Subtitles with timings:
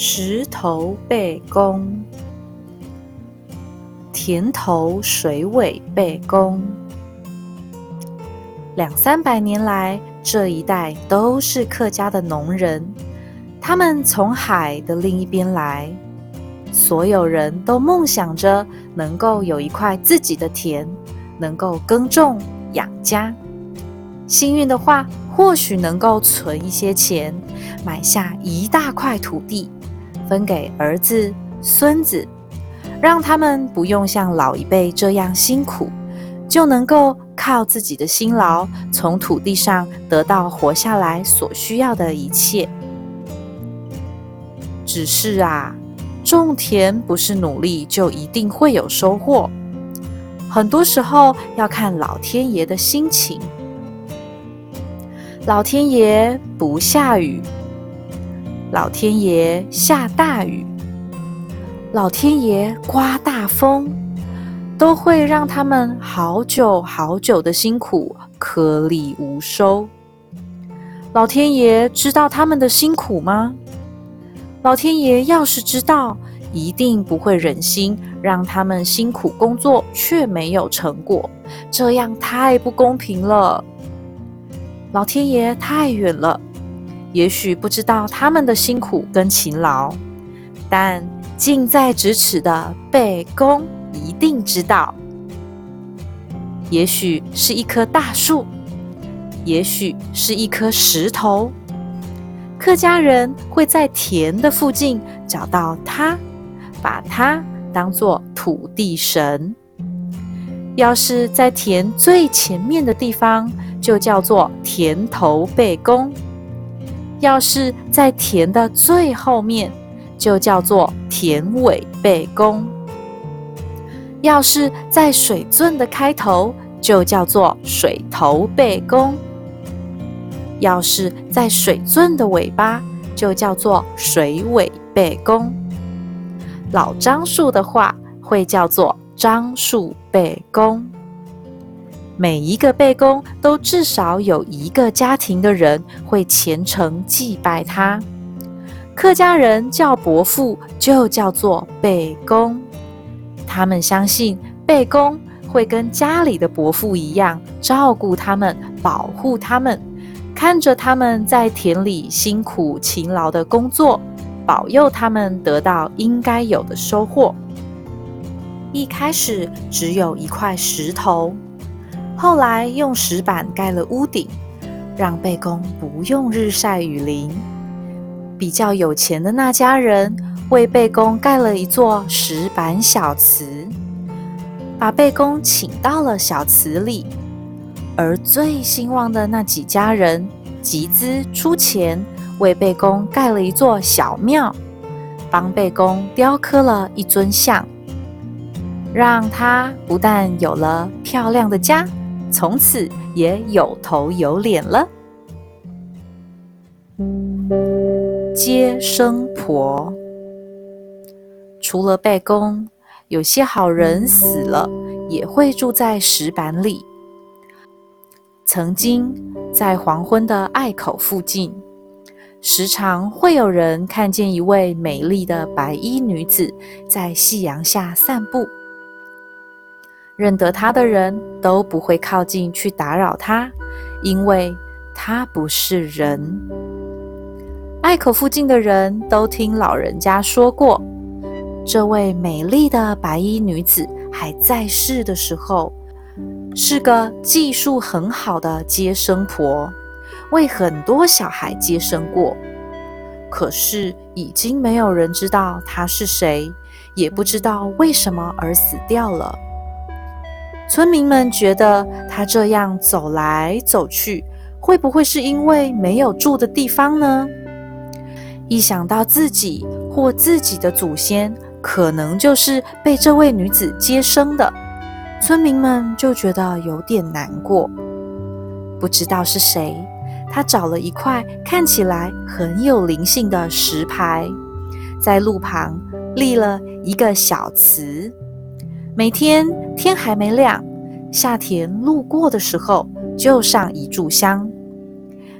[0.00, 1.84] 石头背弓，
[4.12, 6.62] 田头水尾背弓。
[8.76, 12.80] 两三百年来，这一带都是客家的农人。
[13.60, 15.92] 他们从海的另一边来，
[16.70, 20.86] 所有人都梦想着能够有一块自己的田，
[21.40, 22.38] 能够耕种
[22.74, 23.34] 养家。
[24.28, 25.04] 幸运的话，
[25.34, 27.34] 或许能够存一些钱，
[27.84, 29.68] 买下一大块土地，
[30.28, 32.26] 分给儿子、孙子，
[33.00, 35.88] 让他们不用像老一辈这样辛苦，
[36.48, 37.16] 就能够。
[37.40, 42.68] 靠自己的辛劳，从土地上得到活下来所需要的一切。
[44.84, 45.72] 只是啊，
[46.24, 49.48] 种田不是努力就一定会有收获，
[50.50, 53.40] 很多时候要看老天爷的心情。
[55.46, 57.40] 老天爷不下雨，
[58.70, 60.66] 老天爷下大雨，
[61.92, 63.88] 老天爷刮大风。
[64.76, 69.88] 都会让他们好久好久的辛苦颗粒无收。
[71.12, 73.52] 老天爷知道他们的辛苦吗？
[74.62, 76.16] 老天爷要是知道，
[76.52, 81.28] 一定不会忍心让他们辛苦工作却没有成果，
[81.72, 83.64] 这样太不公平了。
[84.92, 86.40] 老天爷太远了，
[87.12, 89.92] 也许不知道他们的辛苦跟勤劳，
[90.68, 91.02] 但
[91.36, 93.62] 近在咫尺的背公。
[93.94, 94.94] 一定知道，
[96.70, 98.44] 也许是一棵大树，
[99.44, 101.50] 也许是一颗石头。
[102.58, 106.16] 客家人会在田的附近找到它，
[106.82, 109.54] 把它当做土地神。
[110.76, 113.50] 要是在田最前面的地方，
[113.80, 116.10] 就叫做田头背公；
[117.20, 119.72] 要是在田的最后面，
[120.16, 122.66] 就叫做田尾背弓。
[124.22, 129.14] 要是在水圳的开头，就叫做水头背弓；
[130.60, 132.82] 要是在水圳的尾巴，
[133.14, 135.52] 就叫做水尾背弓。
[136.72, 140.84] 老樟树的话，会叫做樟树背弓。
[142.20, 148.00] 每一个背公，都至少有一个家庭的人会虔诚祭拜他。
[148.92, 152.60] 客家人叫伯父，就叫做背公。
[153.46, 154.36] 他们相信
[154.66, 159.80] 背公会跟家里的伯父一样照顾他们、保护他们，
[160.34, 164.00] 看着他们在田里辛苦勤劳的工作，
[164.44, 167.32] 保佑他们得到应该有的收获。
[168.72, 171.32] 一开始只有一块石头，
[172.18, 174.26] 后来用石板盖了屋顶，
[174.96, 177.30] 让贝公不用日晒雨淋。
[178.36, 180.14] 比较有钱的那家人。
[180.50, 183.68] 为贝公盖了一座石板小祠，
[184.78, 187.04] 把贝公请到了小祠里。
[187.94, 190.26] 而最兴旺的那几家人
[190.62, 192.02] 集资出钱，
[192.38, 194.50] 为贝公盖了一座小庙，
[195.30, 197.62] 帮贝公雕刻了一尊像，
[198.94, 201.86] 让他不但有了漂亮的家，
[202.30, 204.88] 从此也有头有脸了。
[208.34, 209.92] 接生婆。
[211.60, 212.68] 除了背公，
[213.08, 214.68] 有些好人死了
[215.08, 216.84] 也会住在石板里。
[218.44, 219.14] 曾经
[219.52, 221.52] 在黄昏的隘口附近，
[222.40, 226.52] 时常会有人看见一位美丽的白衣女子
[226.88, 228.46] 在夕阳下散步。
[230.18, 233.48] 认得她的人都不会靠近去打扰她，
[234.02, 234.52] 因为
[234.92, 236.20] 她不是人。
[237.82, 240.82] 隘口附近的人都听老人家说过。
[241.64, 245.72] 这位美丽的白衣女子还在世的时候，
[246.52, 249.72] 是个技术很好的接生婆，
[250.32, 252.36] 为很多小孩接生过。
[253.30, 256.50] 可是已经没有人知道她是谁，
[256.96, 259.32] 也不知道为什么而死掉了。
[260.68, 264.22] 村民们觉得她这样走来走去，
[264.60, 267.26] 会不会是因为没有住的地方呢？
[268.48, 274.52] 一想到自己或自己的祖先，可能就是被这位女子接生的，
[275.22, 277.68] 村民们就觉得有点难过。
[278.80, 279.76] 不知道是谁，
[280.30, 284.28] 他找了一块看起来很有灵性的石牌，
[285.00, 285.78] 在路旁
[286.14, 288.12] 立了一个小祠。
[288.98, 289.46] 每天
[289.76, 290.60] 天还没亮，
[291.12, 292.84] 下田路过的时候
[293.16, 294.44] 就上一炷香；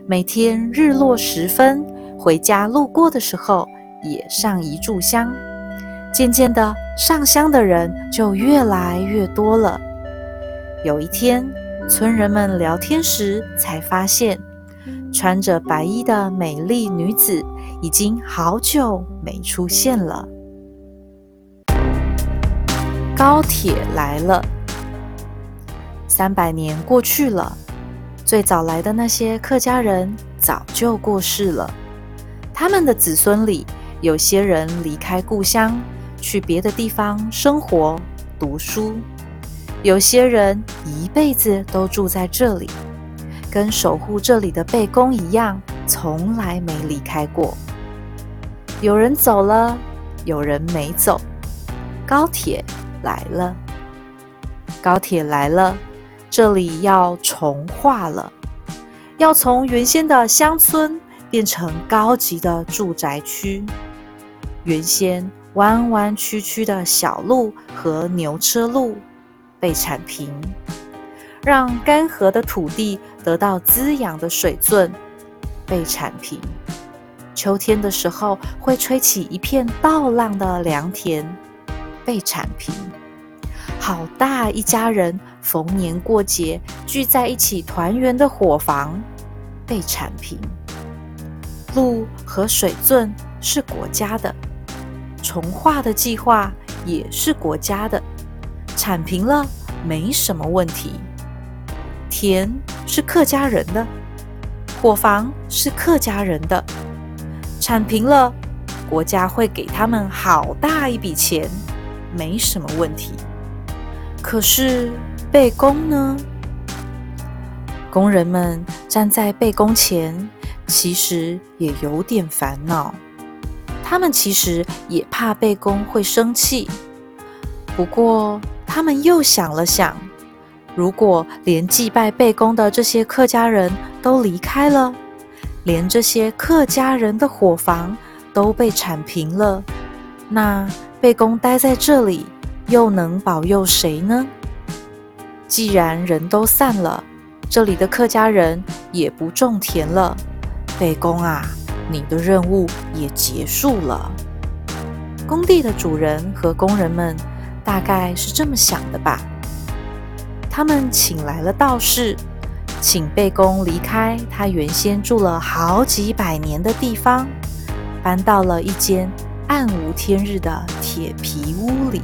[0.06, 1.84] 每天日落时分
[2.16, 3.66] 回家路过的时候，
[4.04, 5.32] 也上一炷香。
[6.14, 9.76] 渐渐的，上香的人就越来越多了。
[10.84, 11.44] 有一天，
[11.88, 14.38] 村人们聊天时才发现，
[15.12, 17.44] 穿着白衣的美丽女子
[17.82, 20.24] 已经好久没出现了。
[23.18, 24.40] 高铁来了，
[26.06, 27.52] 三百年过去了，
[28.24, 31.68] 最早来的那些客家人早就过世了，
[32.54, 33.66] 他们的子孙里，
[34.02, 35.76] 有些人离开故乡。
[36.20, 37.96] 去别的地方生活、
[38.38, 38.94] 读书，
[39.82, 42.70] 有些人一辈子都住在这里，
[43.50, 47.56] 跟守护这里的背公一样，从来没离开过。
[48.80, 49.76] 有人走了，
[50.24, 51.20] 有人没走。
[52.04, 52.64] 高铁
[53.02, 53.54] 来了，
[54.82, 55.76] 高铁来了，
[56.28, 58.32] 这里要重化了，
[59.16, 61.00] 要从原先的乡村
[61.30, 63.64] 变成高级的住宅区。
[64.64, 65.30] 原先。
[65.54, 68.96] 弯弯曲曲的小路和牛车路
[69.58, 70.30] 被铲平，
[71.42, 74.92] 让干涸的土地得到滋养的水圳
[75.66, 76.38] 被铲平。
[77.34, 81.26] 秋天的时候会吹起一片稻浪的良田
[82.08, 82.74] 被铲平。
[83.78, 88.98] 好大一家人逢年过节聚在一起团圆的伙房
[89.66, 90.38] 被铲平。
[91.74, 94.34] 路和水圳是国家的。
[95.22, 96.50] 重化的计划
[96.86, 98.02] 也是国家的，
[98.74, 99.44] 铲平了
[99.86, 100.94] 没什么问题。
[102.08, 102.50] 田
[102.86, 103.86] 是客家人的，
[104.80, 106.64] 伙房是客家人的，
[107.60, 108.32] 铲平了，
[108.88, 111.46] 国家会给他们好大一笔钱，
[112.16, 113.12] 没什么问题。
[114.22, 114.90] 可是
[115.30, 116.16] 背公呢？
[117.90, 120.28] 工人们站在背公前，
[120.66, 122.94] 其实也有点烦恼。
[123.82, 126.68] 他们其实也怕背公会生气，
[127.74, 129.96] 不过他们又想了想，
[130.76, 133.72] 如果连祭拜背公的这些客家人
[134.02, 134.92] 都离开了，
[135.64, 137.96] 连这些客家人的伙房
[138.34, 139.64] 都被铲平了，
[140.28, 140.68] 那
[141.00, 142.26] 贝公待在这里
[142.66, 144.26] 又能保佑谁呢？
[145.46, 147.02] 既然人都散了，
[147.48, 148.60] 这里的客家人
[148.90, 150.16] 也不种田了，
[150.76, 151.46] 贝公啊！
[151.88, 154.10] 你的任务也结束了。
[155.24, 157.16] 工地的主人和工人们
[157.64, 159.20] 大概是这么想的吧。
[160.50, 162.16] 他们请来了道士，
[162.80, 167.24] 请贝公离开他原先住了好几百年的地方，
[168.02, 169.08] 搬到了一间
[169.48, 172.02] 暗无天日的铁皮屋里。